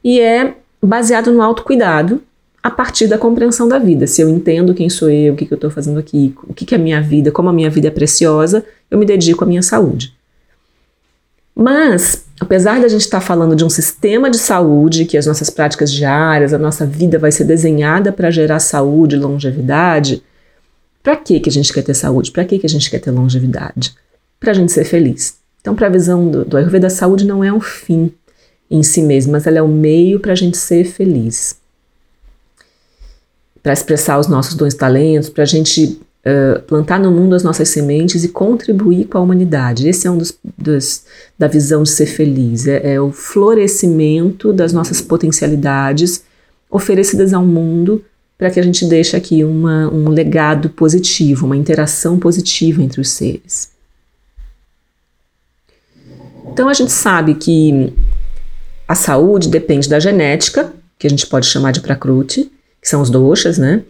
[0.04, 2.22] E é baseado no autocuidado
[2.64, 4.08] a partir da compreensão da vida.
[4.08, 6.66] Se eu entendo quem sou eu, o que, que eu estou fazendo aqui, o que,
[6.66, 9.48] que é a minha vida, como a minha vida é preciosa, eu me dedico à
[9.48, 10.16] minha saúde.
[11.54, 15.50] Mas, apesar da gente estar tá falando de um sistema de saúde, que as nossas
[15.50, 20.24] práticas diárias, a nossa vida vai ser desenhada para gerar saúde e longevidade,
[21.04, 22.32] para que, que a gente quer ter saúde?
[22.32, 23.94] Para que, que a gente quer ter longevidade?
[24.40, 25.36] Para a gente ser feliz.
[25.60, 28.14] Então, para a visão do, do Ayurveda, a saúde não é um fim
[28.72, 31.62] em si mesmo, mas ela é o um meio para a gente ser feliz
[33.64, 37.44] para expressar os nossos dons e talentos, para a gente uh, plantar no mundo as
[37.44, 39.88] nossas sementes e contribuir com a humanidade.
[39.88, 41.06] Esse é um dos, dos
[41.40, 46.24] da visão de ser feliz, é, é o florescimento das nossas potencialidades
[46.70, 48.04] oferecidas ao mundo
[48.38, 53.10] para que a gente deixe aqui uma, um legado positivo, uma interação positiva entre os
[53.10, 53.72] seres.
[56.52, 57.94] Então a gente sabe que
[58.88, 62.52] a saúde depende da genética, que a gente pode chamar de prakriti,
[62.84, 63.82] que são os doshas, né?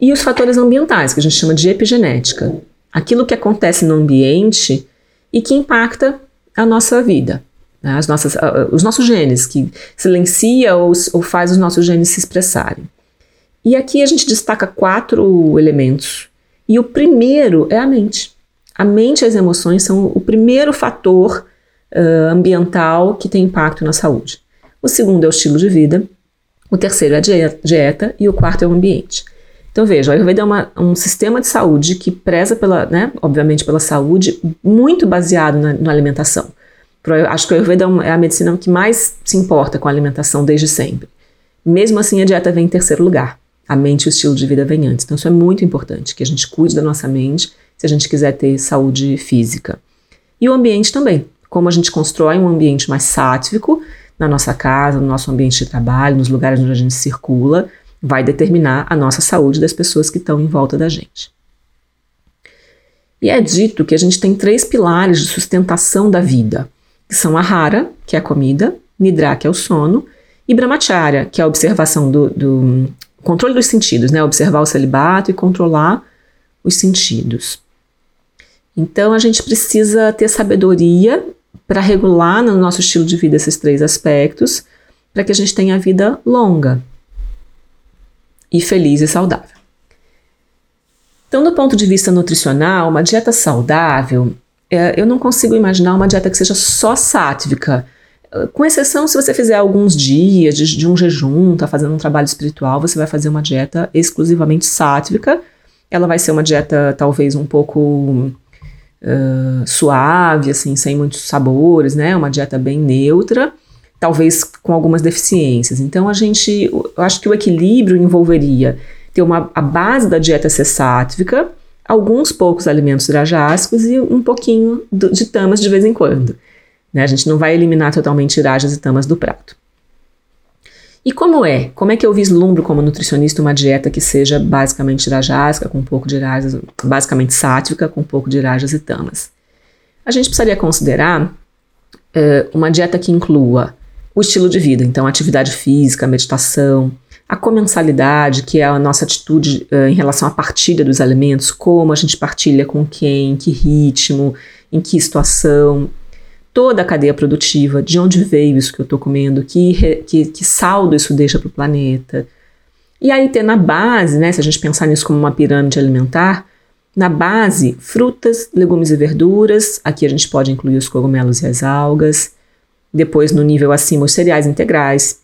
[0.00, 2.54] E os fatores ambientais, que a gente chama de epigenética.
[2.92, 4.86] Aquilo que acontece no ambiente
[5.32, 6.20] e que impacta
[6.56, 7.42] a nossa vida.
[7.82, 7.98] Né?
[7.98, 8.36] As nossas,
[8.70, 12.88] os nossos genes, que silencia ou, ou faz os nossos genes se expressarem.
[13.64, 16.28] E aqui a gente destaca quatro elementos.
[16.68, 18.32] E o primeiro é a mente.
[18.74, 21.46] A mente e as emoções são o primeiro fator
[21.92, 24.40] uh, ambiental que tem impacto na saúde.
[24.80, 26.04] O segundo é o estilo de vida.
[26.70, 29.24] O terceiro é a dieta e o quarto é o ambiente.
[29.70, 33.62] Então veja, o Ayurveda é uma, um sistema de saúde que preza pela, né, obviamente
[33.64, 36.48] pela saúde, muito baseado na, na alimentação.
[37.28, 40.44] Acho que o Ayurveda é, é a medicina que mais se importa com a alimentação
[40.44, 41.08] desde sempre.
[41.64, 43.38] Mesmo assim, a dieta vem em terceiro lugar.
[43.68, 45.04] A mente e o estilo de vida vem antes.
[45.04, 48.08] Então isso é muito importante, que a gente cuide da nossa mente se a gente
[48.08, 49.78] quiser ter saúde física.
[50.40, 51.26] E o ambiente também.
[51.50, 53.82] Como a gente constrói um ambiente mais sático,
[54.18, 57.68] na nossa casa, no nosso ambiente de trabalho, nos lugares onde a gente circula,
[58.02, 61.30] vai determinar a nossa saúde das pessoas que estão em volta da gente.
[63.20, 66.68] E é dito que a gente tem três pilares de sustentação da vida,
[67.08, 70.06] que são a Hara, que é a comida, Nidra, que é o sono,
[70.48, 72.88] e Brahmacharya, que é a observação do, do
[73.22, 74.22] controle dos sentidos, né?
[74.22, 76.04] Observar o celibato e controlar
[76.62, 77.58] os sentidos.
[78.76, 81.24] Então a gente precisa ter sabedoria
[81.66, 84.64] para regular no nosso estilo de vida esses três aspectos,
[85.12, 86.82] para que a gente tenha a vida longa.
[88.52, 89.56] e feliz e saudável.
[91.28, 94.34] Então, do ponto de vista nutricional, uma dieta saudável,
[94.70, 97.84] é, eu não consigo imaginar uma dieta que seja só sátvica,
[98.52, 102.24] com exceção se você fizer alguns dias de, de um jejum, está fazendo um trabalho
[102.24, 105.40] espiritual, você vai fazer uma dieta exclusivamente sátvica.
[105.90, 108.32] Ela vai ser uma dieta talvez um pouco
[109.66, 112.16] suave, assim, sem muitos sabores, né?
[112.16, 113.52] Uma dieta bem neutra,
[114.00, 115.80] talvez com algumas deficiências.
[115.80, 118.78] Então a gente, eu acho que o equilíbrio envolveria
[119.12, 121.48] ter uma, a base da dieta ser sátvica,
[121.86, 126.36] alguns poucos alimentos drajásicos e um pouquinho de tamas de vez em quando.
[126.92, 127.02] Né?
[127.02, 129.56] A gente não vai eliminar totalmente irajas e tamas do prato.
[131.06, 131.70] E como é?
[131.72, 135.84] Como é que eu vislumbro como nutricionista uma dieta que seja basicamente irajásica, com um
[135.84, 139.30] pouco de irajas, basicamente sátrica, com um pouco de irajas e tamas?
[140.04, 143.72] A gente precisaria considerar uh, uma dieta que inclua
[144.16, 146.90] o estilo de vida, então atividade física, meditação,
[147.28, 151.92] a comensalidade, que é a nossa atitude uh, em relação à partilha dos alimentos, como
[151.92, 154.34] a gente partilha com quem, em que ritmo,
[154.72, 155.88] em que situação,
[156.56, 160.42] toda a cadeia produtiva, de onde veio isso que eu estou comendo, que, que, que
[160.42, 162.26] saldo isso deixa para o planeta.
[162.98, 166.46] E aí ter na base, né, se a gente pensar nisso como uma pirâmide alimentar,
[166.96, 171.62] na base, frutas, legumes e verduras, aqui a gente pode incluir os cogumelos e as
[171.62, 172.32] algas,
[172.90, 175.20] depois no nível acima os cereais integrais,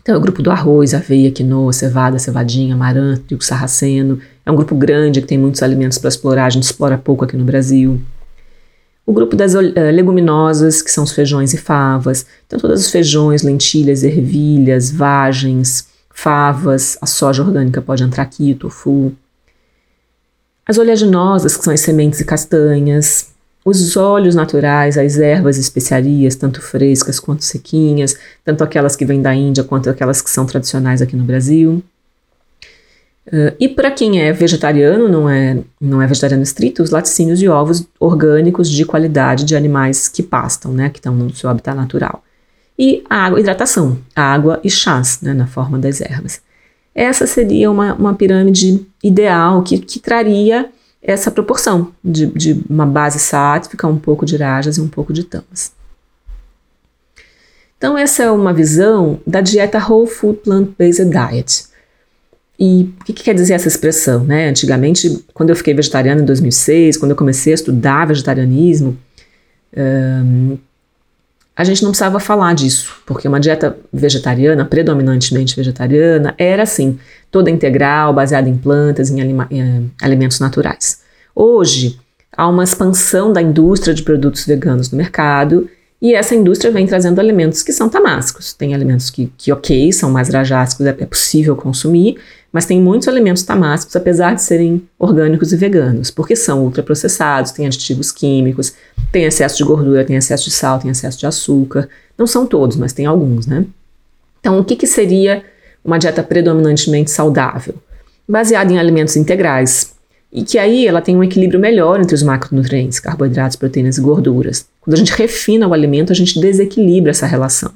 [0.00, 4.18] então, é o grupo do arroz, aveia, quinoa, cevada, cevadinha, amaranto, trigo sarraceno.
[4.46, 7.36] É um grupo grande que tem muitos alimentos para explorar, a gente explora pouco aqui
[7.36, 8.00] no Brasil.
[9.06, 9.60] O grupo das uh,
[9.92, 12.24] leguminosas, que são os feijões e favas.
[12.46, 19.12] Então, todos os feijões, lentilhas, ervilhas, vagens, favas, a soja orgânica pode entrar aqui, tofu.
[20.66, 23.30] As oleaginosas, que são as sementes e castanhas
[23.64, 29.20] os óleos naturais, as ervas e especiarias, tanto frescas quanto sequinhas, tanto aquelas que vêm
[29.20, 31.82] da Índia quanto aquelas que são tradicionais aqui no Brasil.
[33.32, 37.48] Uh, e para quem é vegetariano, não é, não é vegetariano estrito, os laticínios e
[37.48, 42.24] ovos orgânicos de qualidade de animais que pastam, né, que estão no seu habitat natural.
[42.76, 46.40] E a água, hidratação, água e chás, né, na forma das ervas.
[46.92, 50.68] Essa seria uma, uma pirâmide ideal que, que traria
[51.00, 55.22] essa proporção de, de uma base sátrica, um pouco de rajas e um pouco de
[55.24, 55.72] tamas.
[57.78, 61.69] Então, essa é uma visão da dieta Whole Food Plant-Based Diet.
[62.60, 64.22] E o que, que, quer dizer essa expressão?
[64.22, 64.48] Né?
[64.48, 68.98] Antigamente, quando eu fiquei vegetariana em 2006, quando eu comecei a estudar vegetarianismo,
[71.56, 76.98] a gente não precisava falar disso, porque uma dieta vegetariana, predominantemente vegetariana, era assim,
[77.30, 81.00] toda integral, baseada em plantas, em, em eh, alimentos naturais.
[81.34, 81.98] Hoje,
[82.36, 85.68] há uma expansão da indústria de produtos veganos no mercado
[86.02, 88.54] e essa indústria vem trazendo alimentos que são tamásicos.
[88.54, 92.16] Tem alimentos que, que ok, são mais rajásicos, é, é possível consumir,
[92.50, 97.66] mas tem muitos alimentos tamásicos, apesar de serem orgânicos e veganos, porque são ultraprocessados, têm
[97.66, 98.72] aditivos químicos,
[99.12, 101.88] tem excesso de gordura, tem excesso de sal, tem excesso de açúcar.
[102.16, 103.66] Não são todos, mas tem alguns, né?
[104.40, 105.44] Então, o que, que seria
[105.84, 107.74] uma dieta predominantemente saudável?
[108.26, 109.92] Baseada em alimentos integrais,
[110.32, 114.66] e que aí ela tem um equilíbrio melhor entre os macronutrientes, carboidratos, proteínas e gorduras.
[114.80, 117.72] Quando a gente refina o alimento, a gente desequilibra essa relação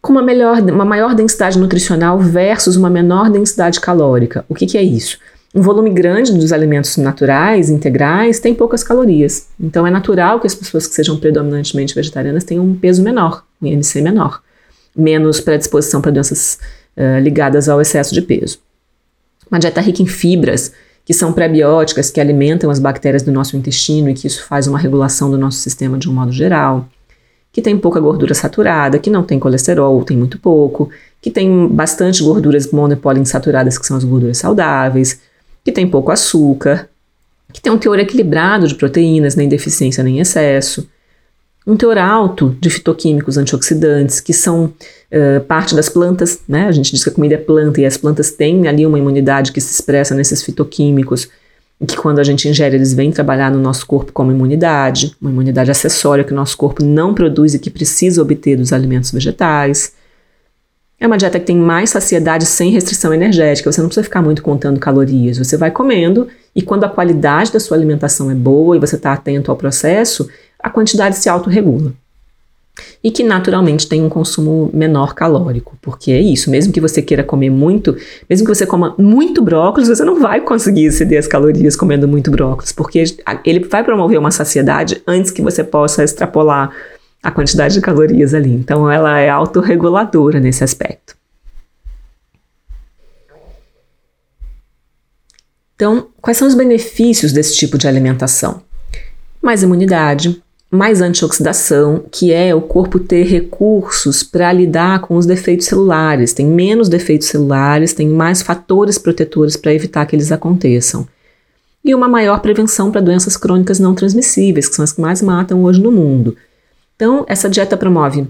[0.00, 4.44] com uma, melhor, uma maior densidade nutricional versus uma menor densidade calórica.
[4.48, 5.18] O que, que é isso?
[5.54, 9.48] Um volume grande dos alimentos naturais, integrais, tem poucas calorias.
[9.58, 13.66] Então é natural que as pessoas que sejam predominantemente vegetarianas tenham um peso menor, um
[13.66, 14.40] IMC menor,
[14.94, 16.58] menos predisposição para doenças
[16.96, 18.58] uh, ligadas ao excesso de peso.
[19.50, 20.72] Uma dieta rica em fibras,
[21.08, 24.78] que são prebióticas, que alimentam as bactérias do nosso intestino e que isso faz uma
[24.78, 26.86] regulação do nosso sistema de um modo geral
[27.50, 32.22] que tem pouca gordura saturada, que não tem colesterol, tem muito pouco, que tem bastante
[32.22, 35.18] gorduras mono e poliinsaturadas, que são as gorduras saudáveis,
[35.64, 36.90] que tem pouco açúcar,
[37.54, 40.86] que tem um teor equilibrado de proteínas, nem deficiência nem excesso,
[41.68, 44.64] um teor alto de fitoquímicos antioxidantes, que são
[45.12, 46.66] uh, parte das plantas, né?
[46.66, 49.52] A gente diz que a comida é planta e as plantas têm ali uma imunidade
[49.52, 51.28] que se expressa nesses fitoquímicos
[51.86, 55.70] que quando a gente ingere eles vêm trabalhar no nosso corpo como imunidade, uma imunidade
[55.70, 59.92] acessória que o nosso corpo não produz e que precisa obter dos alimentos vegetais.
[60.98, 64.42] É uma dieta que tem mais saciedade sem restrição energética, você não precisa ficar muito
[64.42, 66.26] contando calorias, você vai comendo
[66.56, 70.28] e quando a qualidade da sua alimentação é boa e você está atento ao processo,
[70.62, 71.92] a quantidade se autorregula
[73.02, 77.24] e que naturalmente tem um consumo menor calórico, porque é isso, mesmo que você queira
[77.24, 77.96] comer muito,
[78.28, 82.30] mesmo que você coma muito brócolis, você não vai conseguir exceder as calorias comendo muito
[82.30, 83.02] brócolis, porque
[83.44, 86.70] ele vai promover uma saciedade antes que você possa extrapolar
[87.22, 88.52] a quantidade de calorias ali.
[88.52, 91.16] Então ela é autorreguladora nesse aspecto.
[95.74, 98.62] Então, quais são os benefícios desse tipo de alimentação?
[99.40, 105.66] Mais imunidade, mais antioxidação, que é o corpo ter recursos para lidar com os defeitos
[105.66, 106.34] celulares.
[106.34, 111.08] Tem menos defeitos celulares, tem mais fatores protetores para evitar que eles aconteçam.
[111.82, 115.64] E uma maior prevenção para doenças crônicas não transmissíveis, que são as que mais matam
[115.64, 116.36] hoje no mundo.
[116.96, 118.26] Então, essa dieta promove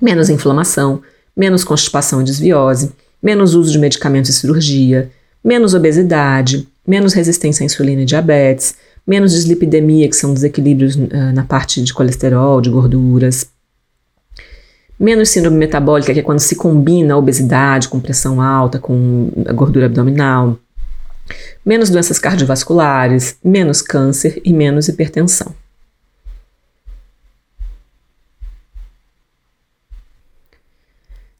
[0.00, 1.02] menos inflamação,
[1.36, 5.10] menos constipação e desviose, menos uso de medicamentos e cirurgia,
[5.44, 11.44] menos obesidade, menos resistência à insulina e diabetes, menos dislipidemia, que são desequilíbrios uh, na
[11.44, 13.48] parte de colesterol, de gorduras,
[14.98, 19.86] menos síndrome metabólica, que é quando se combina a obesidade com pressão alta, com gordura
[19.86, 20.58] abdominal,
[21.64, 25.54] menos doenças cardiovasculares, menos câncer e menos hipertensão.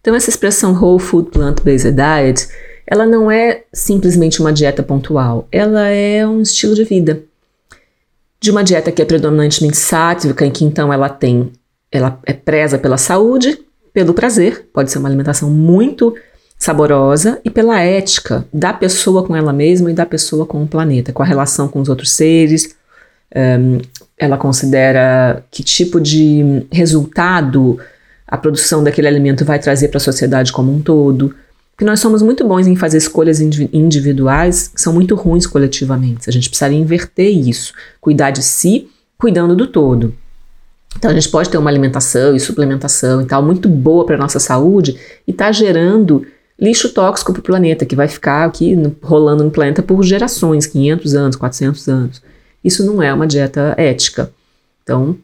[0.01, 2.49] Então, essa expressão Whole Food Plant-Based Diet,
[2.87, 7.25] ela não é simplesmente uma dieta pontual, ela é um estilo de vida
[8.47, 11.51] de uma dieta que é predominantemente sátrica, em que então ela tem,
[11.91, 13.59] ela é presa pela saúde,
[13.93, 16.15] pelo prazer, pode ser uma alimentação muito
[16.57, 21.13] saborosa e pela ética da pessoa com ela mesma e da pessoa com o planeta,
[21.13, 22.77] com a relação com os outros seres.
[23.35, 23.81] Um,
[24.17, 27.81] ela considera que tipo de resultado
[28.29, 31.35] a produção daquele alimento vai trazer para a sociedade como um todo.
[31.77, 36.27] Porque nós somos muito bons em fazer escolhas individuais que são muito ruins coletivamente.
[36.27, 37.75] A gente precisaria inverter isso.
[38.01, 40.15] Cuidar de si, cuidando do todo.
[40.97, 44.41] Então a gente pode ter uma alimentação e suplementação e tal muito boa para nossa
[44.41, 44.99] saúde
[45.29, 46.27] e tá gerando
[46.59, 50.65] lixo tóxico para o planeta, que vai ficar aqui no, rolando no planeta por gerações,
[50.65, 52.23] 500 anos, 400 anos.
[52.65, 54.33] Isso não é uma dieta ética.
[54.83, 55.15] Então,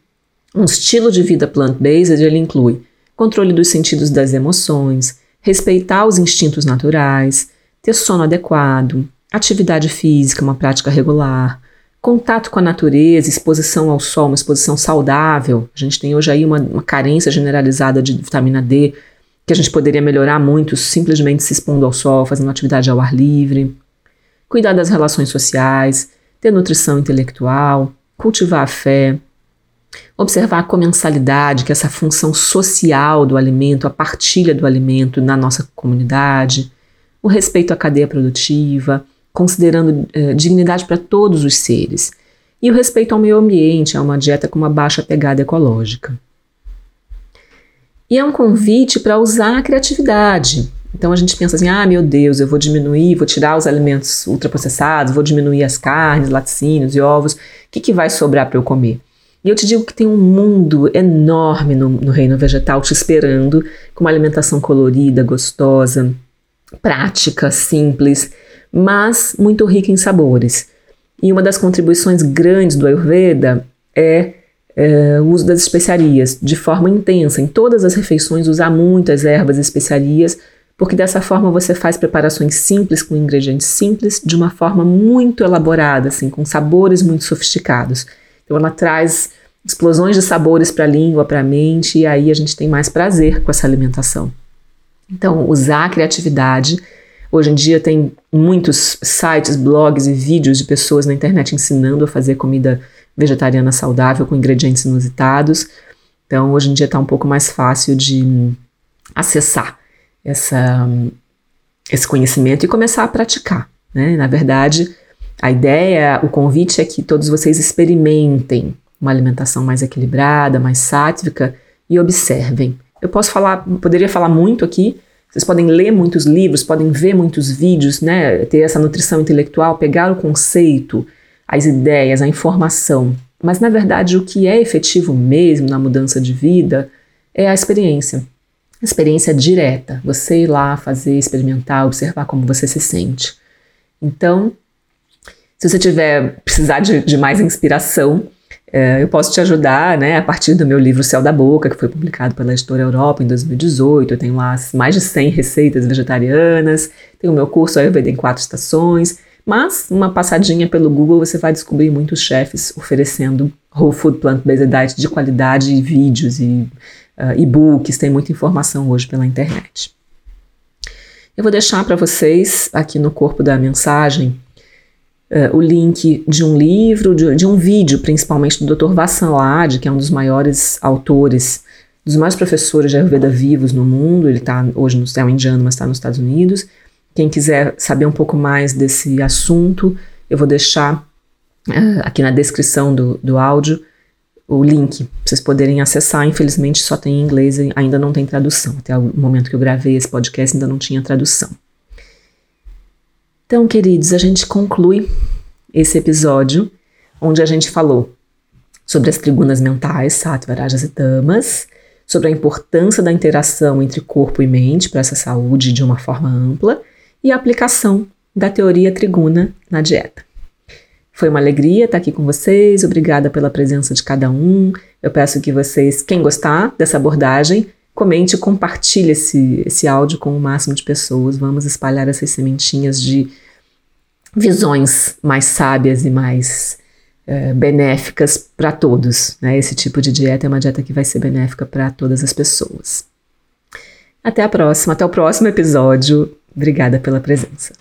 [0.53, 2.83] um estilo de vida plant-based ele inclui
[3.15, 7.49] controle dos sentidos das emoções, respeitar os instintos naturais,
[7.81, 11.59] ter sono adequado, atividade física, uma prática regular,
[12.01, 15.69] contato com a natureza, exposição ao sol, uma exposição saudável.
[15.75, 18.93] A gente tem hoje aí uma, uma carência generalizada de vitamina D,
[19.45, 23.13] que a gente poderia melhorar muito simplesmente se expondo ao sol, fazendo atividade ao ar
[23.13, 23.75] livre.
[24.47, 29.19] Cuidar das relações sociais, ter nutrição intelectual, cultivar a fé,
[30.17, 35.67] Observar a comensalidade, que essa função social do alimento, a partilha do alimento na nossa
[35.75, 36.71] comunidade,
[37.21, 42.11] o respeito à cadeia produtiva, considerando eh, dignidade para todos os seres,
[42.61, 46.17] e o respeito ao meio ambiente, a uma dieta com uma baixa pegada ecológica.
[48.09, 50.71] E é um convite para usar a criatividade.
[50.93, 54.27] Então a gente pensa assim: ah, meu Deus, eu vou diminuir, vou tirar os alimentos
[54.27, 57.37] ultraprocessados, vou diminuir as carnes, laticínios e ovos, o
[57.71, 59.01] que, que vai sobrar para eu comer?
[59.43, 63.63] E eu te digo que tem um mundo enorme no, no reino vegetal te esperando,
[63.93, 66.13] com uma alimentação colorida, gostosa,
[66.81, 68.31] prática, simples,
[68.71, 70.69] mas muito rica em sabores.
[71.21, 73.65] E uma das contribuições grandes do Ayurveda
[73.95, 74.33] é,
[74.75, 77.41] é, o uso das especiarias de forma intensa.
[77.41, 80.37] Em todas as refeições, usar muitas ervas e especiarias,
[80.77, 86.07] porque dessa forma você faz preparações simples com ingredientes simples, de uma forma muito elaborada,
[86.07, 88.05] assim, com sabores muito sofisticados.
[88.43, 89.31] Então ela traz
[89.65, 92.89] explosões de sabores para a língua, para a mente, e aí a gente tem mais
[92.89, 94.31] prazer com essa alimentação.
[95.09, 96.77] Então, usar a criatividade.
[97.31, 102.07] Hoje em dia tem muitos sites, blogs e vídeos de pessoas na internet ensinando a
[102.07, 102.81] fazer comida
[103.15, 105.67] vegetariana saudável com ingredientes inusitados.
[106.27, 108.51] Então, hoje em dia está um pouco mais fácil de
[109.15, 109.77] acessar
[110.23, 110.87] essa,
[111.91, 113.69] esse conhecimento e começar a praticar.
[113.93, 114.15] Né?
[114.15, 114.95] Na verdade,
[115.43, 121.53] a ideia, o convite é que todos vocês experimentem uma alimentação mais equilibrada, mais sátrica
[121.89, 122.79] e observem.
[123.01, 125.01] Eu posso falar, poderia falar muito aqui.
[125.29, 128.45] Vocês podem ler muitos livros, podem ver muitos vídeos, né?
[128.45, 131.05] Ter essa nutrição intelectual, pegar o conceito,
[131.45, 133.13] as ideias, a informação.
[133.43, 136.89] Mas na verdade, o que é efetivo mesmo na mudança de vida
[137.35, 138.23] é a experiência.
[138.81, 139.99] A experiência direta.
[140.05, 143.35] Você ir lá fazer, experimentar, observar como você se sente.
[144.01, 144.53] Então,
[145.63, 148.27] se você tiver precisar de, de mais inspiração,
[148.69, 151.77] é, eu posso te ajudar, né, a partir do meu livro Céu da Boca, que
[151.77, 154.13] foi publicado pela Editora Europa em 2018.
[154.13, 158.41] Eu tenho lá mais de 100 receitas vegetarianas, tenho o meu curso Ayurveda em quatro
[158.41, 164.67] estações, mas uma passadinha pelo Google você vai descobrir muitos chefes oferecendo whole food plant-based
[164.67, 166.67] diet de qualidade, vídeos e
[167.17, 169.95] uh, e-books, tem muita informação hoje pela internet.
[171.37, 174.42] Eu vou deixar para vocês aqui no corpo da mensagem
[175.33, 178.93] uh, o link de um livro, de, de, um vídeo, principalmente do Dr.
[178.93, 181.63] Vassanlad, que é um dos maiores autores,
[182.05, 184.29] dos maiores professores de Ayurveda vivos no mundo.
[184.29, 186.67] Ele está hoje no céu indiano, mas está nos Estados Unidos.
[187.15, 189.97] Quem quiser saber um pouco mais desse assunto,
[190.29, 191.07] eu vou deixar
[191.67, 193.81] uh, aqui na descrição do, do áudio
[194.47, 196.27] o link para vocês poderem acessar.
[196.27, 198.75] Infelizmente só tem em inglês e ainda não tem tradução.
[198.77, 201.49] Até o momento que eu gravei esse podcast ainda não tinha tradução.
[203.53, 205.07] Então, queridos, a gente conclui
[205.71, 206.71] esse episódio
[207.21, 208.11] onde a gente falou
[208.83, 211.67] sobre as trigunas mentais, sattva, rajas e tamas,
[212.03, 216.27] sobre a importância da interação entre corpo e mente para essa saúde de uma forma
[216.29, 216.81] ampla
[217.23, 220.25] e a aplicação da teoria triguna na dieta.
[221.11, 224.73] Foi uma alegria estar aqui com vocês, obrigada pela presença de cada um.
[224.99, 230.35] Eu peço que vocês, quem gostar dessa abordagem, comente e compartilhe esse, esse áudio com
[230.35, 231.37] o máximo de pessoas.
[231.37, 233.31] Vamos espalhar essas sementinhas de
[234.35, 236.77] visões mais sábias e mais
[237.25, 239.37] é, benéficas para todos.
[239.41, 239.57] Né?
[239.57, 243.05] Esse tipo de dieta é uma dieta que vai ser benéfica para todas as pessoas.
[244.23, 246.35] Até a próxima, até o próximo episódio.
[246.55, 247.73] Obrigada pela presença.